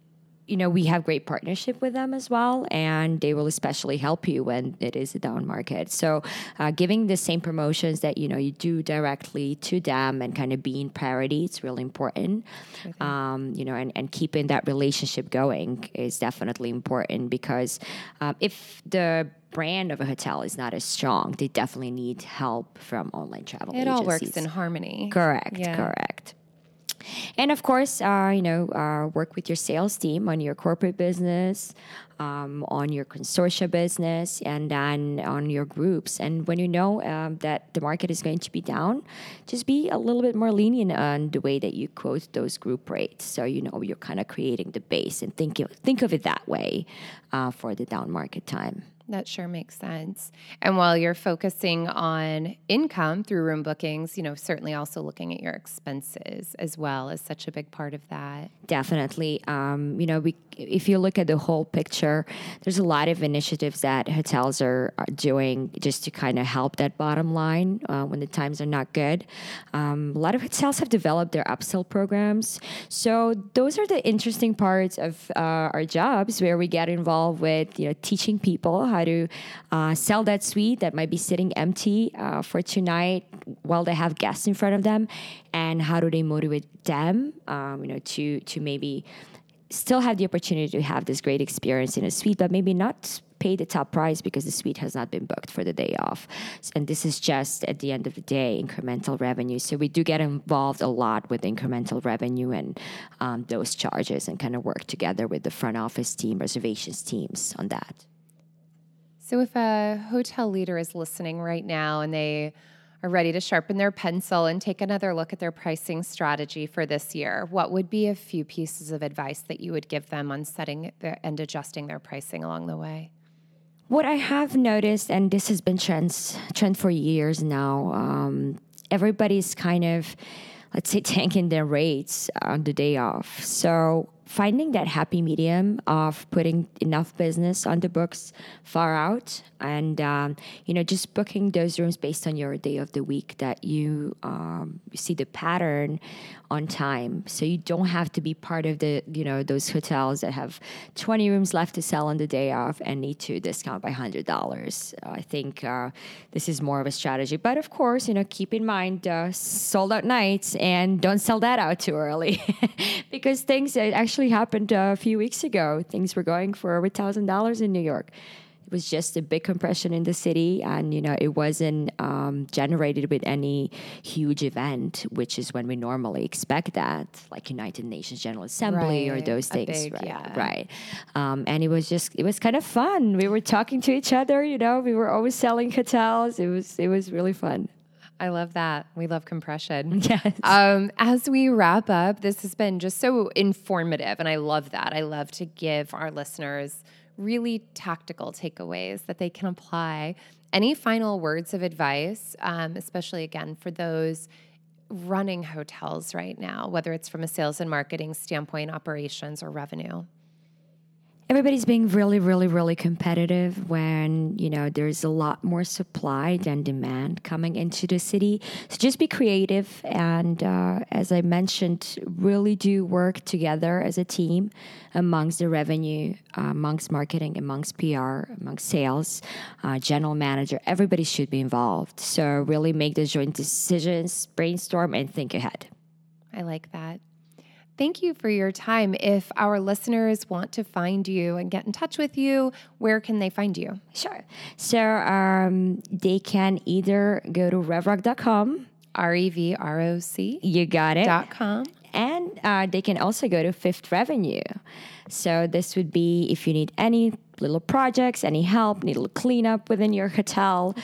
You 0.47 0.57
know, 0.57 0.69
we 0.69 0.85
have 0.85 1.05
great 1.05 1.25
partnership 1.25 1.79
with 1.81 1.93
them 1.93 2.13
as 2.13 2.29
well, 2.29 2.65
and 2.71 3.21
they 3.21 3.33
will 3.33 3.47
especially 3.47 3.97
help 3.97 4.27
you 4.27 4.43
when 4.43 4.75
it 4.79 4.95
is 4.95 5.15
a 5.15 5.19
down 5.19 5.47
market. 5.47 5.89
So, 5.91 6.23
uh, 6.59 6.71
giving 6.71 7.07
the 7.07 7.15
same 7.15 7.39
promotions 7.39 8.01
that 8.01 8.17
you 8.17 8.27
know 8.27 8.37
you 8.37 8.51
do 8.51 8.83
directly 8.83 9.55
to 9.55 9.79
them 9.79 10.21
and 10.21 10.35
kind 10.35 10.51
of 10.51 10.61
being 10.61 10.89
priority, 10.89 11.45
it's 11.45 11.63
really 11.63 11.83
important. 11.83 12.45
Um, 12.99 13.53
you 13.55 13.63
know, 13.63 13.75
and, 13.75 13.91
and 13.95 14.11
keeping 14.11 14.47
that 14.47 14.67
relationship 14.67 15.29
going 15.29 15.89
is 15.93 16.19
definitely 16.19 16.69
important 16.69 17.29
because 17.29 17.79
um, 18.19 18.35
if 18.39 18.81
the 18.85 19.29
brand 19.51 19.91
of 19.91 20.01
a 20.01 20.05
hotel 20.05 20.41
is 20.41 20.57
not 20.57 20.73
as 20.73 20.83
strong, 20.83 21.35
they 21.37 21.47
definitely 21.47 21.91
need 21.91 22.21
help 22.23 22.77
from 22.77 23.09
online 23.13 23.45
travel 23.45 23.73
it 23.75 23.81
agencies. 23.81 23.99
all 23.99 24.05
works 24.05 24.37
in 24.37 24.45
harmony. 24.45 25.09
Correct, 25.11 25.57
Yeah. 25.57 25.75
correct. 25.75 26.33
And 27.37 27.51
of 27.51 27.63
course, 27.63 28.01
uh, 28.01 28.31
you 28.33 28.41
know, 28.41 28.67
uh, 28.69 29.07
work 29.07 29.35
with 29.35 29.49
your 29.49 29.55
sales 29.55 29.97
team 29.97 30.29
on 30.29 30.39
your 30.39 30.55
corporate 30.55 30.97
business, 30.97 31.73
um, 32.19 32.63
on 32.67 32.91
your 32.91 33.05
consortia 33.05 33.69
business, 33.69 34.41
and 34.41 34.69
then 34.69 35.19
on 35.19 35.49
your 35.49 35.65
groups. 35.65 36.19
And 36.19 36.47
when 36.47 36.59
you 36.59 36.67
know 36.67 37.01
um, 37.03 37.37
that 37.37 37.73
the 37.73 37.81
market 37.81 38.11
is 38.11 38.21
going 38.21 38.39
to 38.39 38.51
be 38.51 38.61
down, 38.61 39.03
just 39.47 39.65
be 39.65 39.89
a 39.89 39.97
little 39.97 40.21
bit 40.21 40.35
more 40.35 40.51
lenient 40.51 40.91
on 40.91 41.29
the 41.29 41.41
way 41.41 41.59
that 41.59 41.73
you 41.73 41.87
quote 41.87 42.31
those 42.33 42.57
group 42.57 42.89
rates. 42.89 43.25
So 43.25 43.43
you 43.43 43.61
know 43.61 43.81
you're 43.81 43.95
kind 43.95 44.19
of 44.19 44.27
creating 44.27 44.71
the 44.71 44.81
base, 44.81 45.21
and 45.21 45.35
think 45.35 45.59
of, 45.59 45.71
think 45.71 46.01
of 46.01 46.13
it 46.13 46.23
that 46.23 46.47
way 46.47 46.85
uh, 47.31 47.51
for 47.51 47.75
the 47.75 47.85
down 47.85 48.11
market 48.11 48.45
time. 48.45 48.83
That 49.11 49.27
sure 49.27 49.47
makes 49.47 49.77
sense. 49.77 50.31
And 50.61 50.77
while 50.77 50.97
you're 50.97 51.13
focusing 51.13 51.87
on 51.87 52.55
income 52.67 53.23
through 53.23 53.43
room 53.43 53.61
bookings, 53.63 54.17
you 54.17 54.23
know, 54.23 54.35
certainly 54.35 54.73
also 54.73 55.01
looking 55.01 55.33
at 55.33 55.41
your 55.41 55.53
expenses 55.53 56.55
as 56.57 56.77
well 56.77 57.09
is 57.09 57.21
such 57.21 57.47
a 57.47 57.51
big 57.51 57.69
part 57.71 57.93
of 57.93 58.01
that. 58.09 58.49
definitely 58.67 59.41
um, 59.47 59.99
you 59.99 60.07
know 60.07 60.19
we, 60.19 60.33
if 60.57 60.87
you 60.87 60.97
look 60.97 61.17
at 61.19 61.27
the 61.27 61.37
whole 61.37 61.65
picture 61.65 62.25
there's 62.63 62.77
a 62.77 62.83
lot 62.83 63.07
of 63.09 63.21
initiatives 63.21 63.81
that 63.81 64.07
hotels 64.07 64.61
are, 64.61 64.93
are 64.97 65.05
doing 65.13 65.69
just 65.79 66.03
to 66.05 66.11
kind 66.11 66.39
of 66.39 66.45
help 66.45 66.77
that 66.77 66.97
bottom 66.97 67.33
line 67.33 67.81
uh, 67.89 68.05
when 68.05 68.19
the 68.21 68.27
times 68.27 68.61
are 68.61 68.65
not 68.65 68.91
good 68.93 69.25
um, 69.73 70.13
a 70.15 70.19
lot 70.19 70.33
of 70.35 70.41
hotels 70.41 70.79
have 70.79 70.87
developed 70.89 71.33
their 71.33 71.43
upsell 71.45 71.87
programs 71.87 72.59
so 72.87 73.33
those 73.55 73.77
are 73.77 73.87
the 73.87 74.01
interesting 74.07 74.55
parts 74.55 74.97
of 74.97 75.29
uh, 75.35 75.75
our 75.75 75.83
jobs 75.83 76.41
where 76.41 76.57
we 76.57 76.67
get 76.67 76.87
involved 76.87 77.41
with 77.41 77.77
you 77.79 77.87
know 77.87 77.95
teaching 78.01 78.39
people 78.39 78.85
how 78.85 79.00
to 79.05 79.27
uh, 79.71 79.93
sell 79.95 80.23
that 80.23 80.43
suite 80.43 80.79
that 80.79 80.93
might 80.93 81.09
be 81.09 81.17
sitting 81.17 81.51
empty 81.53 82.11
uh, 82.17 82.41
for 82.41 82.61
tonight 82.61 83.25
while 83.63 83.83
they 83.83 83.93
have 83.93 84.15
guests 84.15 84.47
in 84.47 84.53
front 84.53 84.75
of 84.75 84.83
them? 84.83 85.07
And 85.53 85.81
how 85.81 85.99
do 85.99 86.09
they 86.09 86.23
motivate 86.23 86.83
them 86.83 87.33
um, 87.47 87.83
you 87.83 87.93
know 87.93 87.99
to 87.99 88.39
to 88.41 88.59
maybe 88.59 89.05
still 89.69 90.01
have 90.01 90.17
the 90.17 90.25
opportunity 90.25 90.67
to 90.67 90.81
have 90.81 91.05
this 91.05 91.21
great 91.21 91.41
experience 91.41 91.97
in 91.97 92.03
a 92.03 92.11
suite 92.11 92.37
but 92.37 92.51
maybe 92.51 92.73
not 92.73 93.21
pay 93.39 93.55
the 93.55 93.65
top 93.65 93.91
price 93.91 94.21
because 94.21 94.45
the 94.45 94.51
suite 94.51 94.77
has 94.77 94.93
not 94.93 95.09
been 95.09 95.25
booked 95.25 95.49
for 95.49 95.63
the 95.63 95.73
day 95.73 95.95
off? 95.99 96.27
And 96.75 96.85
this 96.87 97.05
is 97.05 97.19
just 97.19 97.63
at 97.65 97.79
the 97.79 97.91
end 97.91 98.05
of 98.05 98.13
the 98.13 98.21
day 98.21 98.61
incremental 98.63 99.19
revenue. 99.19 99.57
So 99.57 99.77
we 99.77 99.87
do 99.87 100.03
get 100.03 100.21
involved 100.21 100.81
a 100.81 100.87
lot 100.87 101.29
with 101.29 101.41
incremental 101.41 102.05
revenue 102.05 102.51
and 102.51 102.79
um, 103.19 103.45
those 103.49 103.73
charges 103.73 104.27
and 104.27 104.39
kind 104.39 104.55
of 104.55 104.63
work 104.63 104.85
together 104.85 105.27
with 105.27 105.43
the 105.43 105.51
front 105.51 105.75
office 105.75 106.15
team 106.15 106.37
reservations 106.37 107.01
teams 107.01 107.55
on 107.57 107.69
that 107.69 108.05
So 109.31 109.39
if 109.39 109.55
a 109.55 109.95
hotel 110.09 110.49
leader 110.49 110.77
is 110.77 110.93
listening 110.93 111.39
right 111.39 111.65
now 111.65 112.01
and 112.01 112.13
they 112.13 112.51
are 113.01 113.09
ready 113.09 113.31
to 113.31 113.39
sharpen 113.39 113.77
their 113.77 113.89
pencil 113.89 114.45
and 114.45 114.61
take 114.61 114.81
another 114.81 115.13
look 115.13 115.31
at 115.31 115.39
their 115.39 115.53
pricing 115.53 116.03
strategy 116.03 116.67
for 116.67 116.85
this 116.85 117.15
year, 117.15 117.47
what 117.49 117.71
would 117.71 117.89
be 117.89 118.09
a 118.09 118.13
few 118.13 118.43
pieces 118.43 118.91
of 118.91 119.01
advice 119.01 119.39
that 119.43 119.61
you 119.61 119.71
would 119.71 119.87
give 119.87 120.09
them 120.09 120.33
on 120.33 120.43
setting 120.43 120.91
and 121.23 121.39
adjusting 121.39 121.87
their 121.87 121.97
pricing 121.97 122.43
along 122.43 122.67
the 122.67 122.75
way? 122.75 123.09
What 123.87 124.03
I 124.05 124.15
have 124.15 124.57
noticed, 124.57 125.09
and 125.09 125.31
this 125.31 125.47
has 125.47 125.61
been 125.61 125.77
trends 125.77 126.37
trend 126.53 126.77
for 126.77 126.89
years 126.89 127.41
now, 127.41 127.93
um, 127.93 128.59
everybody's 128.91 129.55
kind 129.55 129.85
of, 129.85 130.13
let's 130.73 130.89
say, 130.89 130.99
tanking 130.99 131.47
their 131.47 131.63
rates 131.63 132.29
on 132.41 132.65
the 132.65 132.73
day 132.73 132.97
off. 132.97 133.41
So 133.45 134.09
finding 134.31 134.71
that 134.71 134.87
happy 134.87 135.21
medium 135.21 135.77
of 135.87 136.25
putting 136.31 136.65
enough 136.79 137.15
business 137.17 137.67
on 137.67 137.81
the 137.81 137.89
books 137.89 138.31
far 138.63 138.95
out, 138.95 139.43
and 139.59 139.99
um, 139.99 140.37
you 140.65 140.73
know, 140.73 140.83
just 140.83 141.13
booking 141.13 141.51
those 141.51 141.77
rooms 141.77 141.97
based 141.97 142.25
on 142.25 142.37
your 142.37 142.55
day 142.55 142.77
of 142.77 142.93
the 142.93 143.03
week 143.03 143.35
that 143.39 143.61
you 143.61 144.15
um, 144.23 144.79
see 144.95 145.13
the 145.13 145.25
pattern 145.25 145.99
on 146.51 146.67
time. 146.67 147.23
So 147.27 147.45
you 147.45 147.57
don't 147.57 147.87
have 147.87 148.11
to 148.11 148.21
be 148.21 148.33
part 148.33 148.65
of 148.65 148.79
the 148.79 149.01
you 149.11 149.23
know 149.23 149.41
those 149.41 149.69
hotels 149.69 150.21
that 150.21 150.33
have 150.33 150.59
20 150.95 151.29
rooms 151.29 151.53
left 151.53 151.75
to 151.75 151.81
sell 151.81 152.07
on 152.07 152.17
the 152.17 152.27
day 152.27 152.51
off 152.51 152.81
and 152.85 152.99
need 152.99 153.19
to 153.19 153.39
discount 153.39 153.81
by 153.81 153.91
hundred 153.91 154.25
dollars. 154.25 154.93
I 155.01 155.21
think 155.21 155.63
uh, 155.63 155.91
this 156.31 156.49
is 156.49 156.61
more 156.61 156.81
of 156.81 156.87
a 156.87 156.91
strategy, 156.91 157.37
but 157.37 157.57
of 157.57 157.69
course, 157.69 158.07
you 158.09 158.13
know, 158.13 158.25
keep 158.29 158.53
in 158.53 158.65
mind 158.65 159.07
uh, 159.07 159.31
sold 159.31 159.93
out 159.93 160.03
nights 160.03 160.55
and 160.55 160.99
don't 160.99 161.19
sell 161.19 161.39
that 161.39 161.57
out 161.57 161.79
too 161.79 161.95
early 161.95 162.41
because 163.11 163.41
things 163.41 163.77
actually 163.77 164.29
happened 164.29 164.73
uh, 164.73 164.91
a 164.91 164.97
few 164.97 165.17
weeks 165.17 165.43
ago. 165.45 165.83
Things 165.89 166.15
were 166.15 166.23
going 166.23 166.53
for 166.53 166.75
over 166.75 166.89
thousand 166.89 167.27
dollars 167.27 167.61
in 167.61 167.71
New 167.71 167.85
York 167.93 168.11
was 168.71 168.89
just 168.89 169.17
a 169.17 169.21
big 169.21 169.43
compression 169.43 169.93
in 169.93 170.03
the 170.03 170.13
city 170.13 170.63
and 170.63 170.93
you 170.93 171.01
know 171.01 171.15
it 171.19 171.29
wasn't 171.29 171.91
um, 171.99 172.47
generated 172.51 173.09
with 173.09 173.21
any 173.25 173.69
huge 174.01 174.43
event 174.43 175.05
which 175.11 175.37
is 175.37 175.53
when 175.53 175.67
we 175.67 175.75
normally 175.75 176.25
expect 176.25 176.73
that 176.73 177.07
like 177.31 177.49
united 177.49 177.85
nations 177.85 178.21
general 178.21 178.43
assembly 178.43 179.09
or 179.09 179.21
those 179.21 179.47
things 179.47 179.83
big- 179.83 179.93
right 179.93 180.05
yeah. 180.05 180.39
right 180.39 180.71
um, 181.15 181.43
and 181.47 181.63
it 181.63 181.67
was 181.67 181.89
just 181.89 182.13
it 182.15 182.23
was 182.23 182.39
kind 182.39 182.55
of 182.55 182.63
fun 182.63 183.17
we 183.17 183.27
were 183.27 183.41
talking 183.41 183.81
to 183.81 183.91
each 183.91 184.13
other 184.13 184.43
you 184.43 184.57
know 184.57 184.79
we 184.79 184.93
were 184.93 185.09
always 185.09 185.35
selling 185.35 185.71
hotels 185.71 186.39
it 186.39 186.47
was 186.47 186.79
it 186.79 186.87
was 186.87 187.11
really 187.11 187.33
fun 187.33 187.67
I 188.21 188.29
love 188.29 188.53
that. 188.53 188.85
We 188.95 189.07
love 189.07 189.25
compression. 189.25 189.99
Yes. 190.11 190.33
Um, 190.43 190.91
as 190.97 191.29
we 191.29 191.49
wrap 191.49 191.89
up, 191.89 192.21
this 192.21 192.43
has 192.43 192.53
been 192.53 192.79
just 192.79 192.99
so 192.99 193.29
informative, 193.29 194.19
and 194.19 194.27
I 194.29 194.35
love 194.35 194.71
that. 194.71 194.93
I 194.93 195.01
love 195.01 195.31
to 195.31 195.45
give 195.45 195.93
our 195.93 196.11
listeners 196.11 196.83
really 197.17 197.59
tactical 197.73 198.31
takeaways 198.31 199.05
that 199.05 199.17
they 199.17 199.29
can 199.29 199.47
apply. 199.47 200.15
Any 200.53 200.73
final 200.73 201.19
words 201.19 201.53
of 201.53 201.63
advice, 201.63 202.35
um, 202.39 202.75
especially 202.75 203.23
again 203.23 203.55
for 203.55 203.71
those 203.71 204.27
running 204.89 205.43
hotels 205.43 206.13
right 206.13 206.37
now, 206.37 206.67
whether 206.67 206.91
it's 206.91 207.07
from 207.07 207.23
a 207.23 207.27
sales 207.27 207.61
and 207.61 207.69
marketing 207.69 208.13
standpoint, 208.13 208.71
operations, 208.71 209.41
or 209.41 209.49
revenue? 209.49 210.03
Everybody's 211.31 211.63
being 211.63 211.87
really, 211.87 212.19
really, 212.19 212.47
really 212.47 212.75
competitive 212.75 213.69
when, 213.69 214.37
you 214.37 214.49
know, 214.49 214.69
there's 214.69 215.05
a 215.05 215.09
lot 215.09 215.41
more 215.45 215.63
supply 215.63 216.35
than 216.35 216.61
demand 216.61 217.23
coming 217.23 217.55
into 217.55 217.87
the 217.87 217.97
city. 217.97 218.41
So 218.67 218.75
just 218.75 218.99
be 218.99 219.07
creative. 219.07 219.79
And 219.85 220.43
uh, 220.43 220.79
as 220.91 221.09
I 221.13 221.21
mentioned, 221.21 221.97
really 222.05 222.57
do 222.57 222.83
work 222.83 223.23
together 223.23 223.81
as 223.81 223.97
a 223.97 224.03
team 224.03 224.51
amongst 224.93 225.39
the 225.39 225.47
revenue, 225.47 226.15
uh, 226.37 226.49
amongst 226.49 226.91
marketing, 226.91 227.37
amongst 227.37 227.77
PR, 227.77 228.23
amongst 228.41 228.67
sales, 228.67 229.21
uh, 229.63 229.79
general 229.79 230.15
manager. 230.15 230.59
Everybody 230.65 231.05
should 231.05 231.29
be 231.29 231.39
involved. 231.39 232.01
So 232.01 232.41
really 232.41 232.73
make 232.73 232.95
those 232.95 233.13
joint 233.13 233.37
decisions, 233.37 234.25
brainstorm, 234.35 234.93
and 234.93 235.09
think 235.09 235.33
ahead. 235.33 235.67
I 236.33 236.41
like 236.41 236.69
that 236.73 236.99
thank 237.81 238.03
you 238.03 238.13
for 238.13 238.29
your 238.29 238.51
time. 238.51 238.93
If 238.99 239.31
our 239.35 239.59
listeners 239.59 240.29
want 240.29 240.51
to 240.51 240.63
find 240.63 241.07
you 241.07 241.37
and 241.37 241.49
get 241.49 241.65
in 241.65 241.71
touch 241.71 241.97
with 241.97 242.15
you, 242.15 242.51
where 242.77 243.01
can 243.01 243.17
they 243.17 243.31
find 243.31 243.57
you? 243.57 243.79
Sure. 243.95 244.23
So 244.55 244.79
um, 244.79 245.81
they 245.91 246.19
can 246.19 246.59
either 246.65 247.23
go 247.31 247.49
to 247.49 247.55
revrock.com. 247.55 248.67
R 248.93 249.15
E 249.15 249.29
V 249.31 249.55
R 249.55 249.79
O 249.79 249.99
C. 249.99 250.39
You 250.43 250.67
got 250.67 250.97
it. 250.97 251.05
Dot 251.05 251.31
com. 251.31 251.65
And 251.93 252.39
uh, 252.43 252.67
they 252.67 252.83
can 252.83 252.97
also 252.97 253.27
go 253.27 253.41
to 253.41 253.51
Fifth 253.51 253.91
Revenue. 253.91 254.41
So 255.09 255.47
this 255.47 255.75
would 255.75 255.91
be 255.91 256.27
if 256.29 256.45
you 256.45 256.53
need 256.53 256.71
any 256.77 257.13
little 257.41 257.59
projects, 257.59 258.23
any 258.23 258.43
help, 258.43 258.83
need 258.83 258.95
a 258.95 258.99
little 258.99 259.13
cleanup 259.13 259.69
within 259.69 259.93
your 259.93 260.07
hotel, 260.07 260.75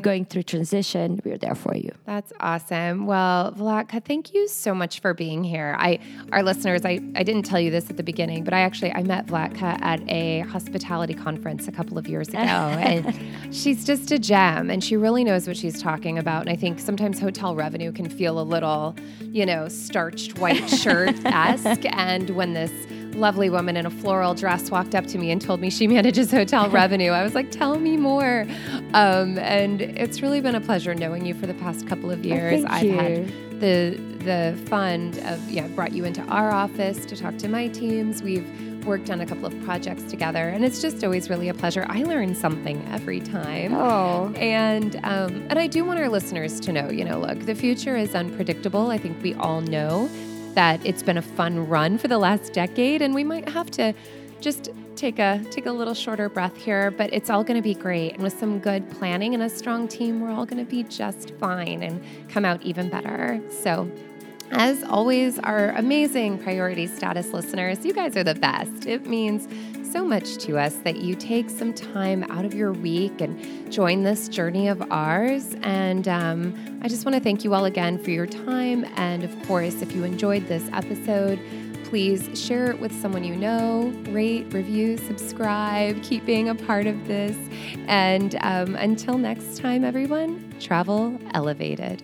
going 0.00 0.24
through 0.24 0.44
transition, 0.44 1.20
we're 1.24 1.38
there 1.38 1.54
for 1.54 1.76
you. 1.76 1.90
That's 2.04 2.32
awesome. 2.40 3.06
Well, 3.06 3.52
Vlatka, 3.52 4.04
thank 4.04 4.34
you 4.34 4.48
so 4.48 4.74
much 4.74 5.00
for 5.00 5.14
being 5.14 5.44
here. 5.44 5.76
I, 5.78 5.98
our 6.32 6.42
listeners, 6.42 6.84
I, 6.84 7.00
I 7.14 7.22
didn't 7.22 7.44
tell 7.44 7.60
you 7.60 7.70
this 7.70 7.90
at 7.90 7.96
the 7.96 8.02
beginning, 8.02 8.44
but 8.44 8.54
I 8.54 8.60
actually 8.60 8.92
I 8.92 9.02
met 9.02 9.26
Vlatka 9.26 9.80
at 9.82 10.00
a 10.08 10.40
hospitality 10.40 11.14
conference 11.14 11.68
a 11.68 11.72
couple 11.72 11.98
of 11.98 12.08
years 12.08 12.28
ago, 12.28 12.38
and 12.38 13.54
she's 13.54 13.84
just 13.84 14.10
a 14.10 14.18
gem, 14.18 14.70
and 14.70 14.82
she 14.82 14.96
really 14.96 15.24
knows 15.24 15.46
what 15.46 15.56
she's 15.56 15.80
talking 15.80 16.18
about. 16.18 16.42
And 16.42 16.50
I 16.50 16.56
think 16.56 16.80
sometimes 16.80 17.20
hotel 17.20 17.54
revenue 17.54 17.92
can 17.92 18.08
feel 18.08 18.40
a 18.40 18.42
little, 18.42 18.96
you 19.20 19.44
know, 19.44 19.68
starched 19.68 20.38
white 20.38 20.68
shirt 20.82 21.16
esque, 21.24 21.84
and 21.92 22.30
when 22.30 22.54
this 22.54 22.72
lovely 23.14 23.50
woman 23.50 23.76
in 23.76 23.86
a 23.86 23.90
floral 23.90 24.34
dress 24.34 24.70
walked 24.70 24.94
up 24.94 25.06
to 25.06 25.18
me 25.18 25.30
and 25.30 25.40
told 25.40 25.60
me 25.60 25.70
she 25.70 25.86
manages 25.96 26.30
hotel 26.30 26.68
revenue. 26.82 27.10
I 27.10 27.22
was 27.22 27.34
like, 27.34 27.50
tell 27.50 27.78
me 27.78 27.96
more. 27.96 28.46
Um, 28.94 29.38
and 29.38 29.82
it's 29.82 30.22
really 30.22 30.40
been 30.40 30.54
a 30.54 30.60
pleasure 30.60 30.94
knowing 30.94 31.26
you 31.26 31.34
for 31.34 31.46
the 31.46 31.54
past 31.54 31.86
couple 31.86 32.10
of 32.10 32.24
years. 32.24 32.64
Oh, 32.64 32.68
I've 32.68 32.84
you. 32.84 32.96
had 32.96 33.60
the 33.60 34.00
the 34.26 34.58
fun 34.66 35.14
of 35.24 35.48
yeah, 35.48 35.68
brought 35.68 35.92
you 35.92 36.04
into 36.04 36.20
our 36.22 36.50
office 36.50 37.06
to 37.06 37.16
talk 37.16 37.38
to 37.38 37.48
my 37.48 37.68
teams. 37.68 38.22
We've 38.22 38.46
worked 38.84 39.10
on 39.10 39.20
a 39.20 39.26
couple 39.26 39.46
of 39.46 39.64
projects 39.64 40.04
together, 40.04 40.48
and 40.48 40.64
it's 40.64 40.80
just 40.80 41.02
always 41.02 41.28
really 41.28 41.48
a 41.48 41.54
pleasure. 41.54 41.86
I 41.88 42.02
learn 42.04 42.34
something 42.34 42.86
every 42.90 43.20
time. 43.20 43.74
Oh, 43.74 44.32
and 44.36 44.96
um, 45.04 45.46
and 45.48 45.58
I 45.58 45.66
do 45.66 45.84
want 45.84 45.98
our 45.98 46.08
listeners 46.08 46.60
to 46.60 46.72
know, 46.72 46.90
you 46.90 47.04
know, 47.04 47.20
look, 47.20 47.40
the 47.46 47.54
future 47.54 47.96
is 47.96 48.14
unpredictable. 48.14 48.90
I 48.90 48.98
think 48.98 49.22
we 49.22 49.34
all 49.34 49.60
know 49.60 50.08
that 50.56 50.84
it's 50.84 51.02
been 51.02 51.18
a 51.18 51.22
fun 51.22 51.68
run 51.68 51.98
for 51.98 52.08
the 52.08 52.18
last 52.18 52.52
decade, 52.52 53.00
and 53.00 53.14
we 53.14 53.22
might 53.22 53.48
have 53.48 53.70
to 53.72 53.94
just 54.40 54.70
take 54.96 55.18
a 55.18 55.44
take 55.50 55.66
a 55.66 55.72
little 55.72 55.94
shorter 55.94 56.28
breath 56.28 56.56
here, 56.56 56.90
but 56.90 57.12
it's 57.12 57.30
all 57.30 57.44
going 57.44 57.56
to 57.56 57.62
be 57.62 57.74
great. 57.74 58.14
And 58.14 58.22
with 58.22 58.38
some 58.38 58.58
good 58.58 58.90
planning 58.90 59.34
and 59.34 59.42
a 59.42 59.48
strong 59.48 59.86
team, 59.86 60.20
we're 60.20 60.30
all 60.30 60.46
going 60.46 60.64
to 60.64 60.68
be 60.68 60.82
just 60.82 61.32
fine 61.36 61.82
and 61.82 62.02
come 62.28 62.44
out 62.44 62.62
even 62.62 62.88
better. 62.88 63.40
So, 63.50 63.90
as 64.50 64.82
always, 64.84 65.38
our 65.40 65.70
amazing 65.70 66.38
priority 66.38 66.86
status 66.86 67.32
listeners, 67.32 67.84
you 67.84 67.92
guys 67.92 68.16
are 68.16 68.24
the 68.24 68.34
best. 68.34 68.86
It 68.86 69.06
means 69.06 69.46
so 69.96 70.04
much 70.04 70.36
to 70.36 70.58
us 70.58 70.74
that 70.84 70.96
you 70.96 71.14
take 71.14 71.48
some 71.48 71.72
time 71.72 72.22
out 72.24 72.44
of 72.44 72.52
your 72.52 72.70
week 72.70 73.22
and 73.22 73.72
join 73.72 74.02
this 74.02 74.28
journey 74.28 74.68
of 74.68 74.82
ours. 74.92 75.56
And 75.62 76.06
um, 76.06 76.78
I 76.82 76.88
just 76.88 77.06
want 77.06 77.14
to 77.14 77.20
thank 77.20 77.44
you 77.44 77.54
all 77.54 77.64
again 77.64 77.96
for 77.96 78.10
your 78.10 78.26
time. 78.26 78.84
And 78.96 79.24
of 79.24 79.34
course, 79.46 79.80
if 79.80 79.94
you 79.94 80.04
enjoyed 80.04 80.48
this 80.48 80.68
episode, 80.74 81.40
please 81.84 82.28
share 82.38 82.70
it 82.70 82.78
with 82.78 82.92
someone 83.00 83.24
you 83.24 83.36
know, 83.36 83.90
rate, 84.10 84.52
review, 84.52 84.98
subscribe, 84.98 86.02
keep 86.02 86.26
being 86.26 86.50
a 86.50 86.54
part 86.54 86.86
of 86.86 87.08
this. 87.08 87.34
And 87.86 88.36
um, 88.42 88.74
until 88.74 89.16
next 89.16 89.56
time, 89.56 89.82
everyone, 89.82 90.54
travel 90.60 91.18
elevated. 91.32 92.02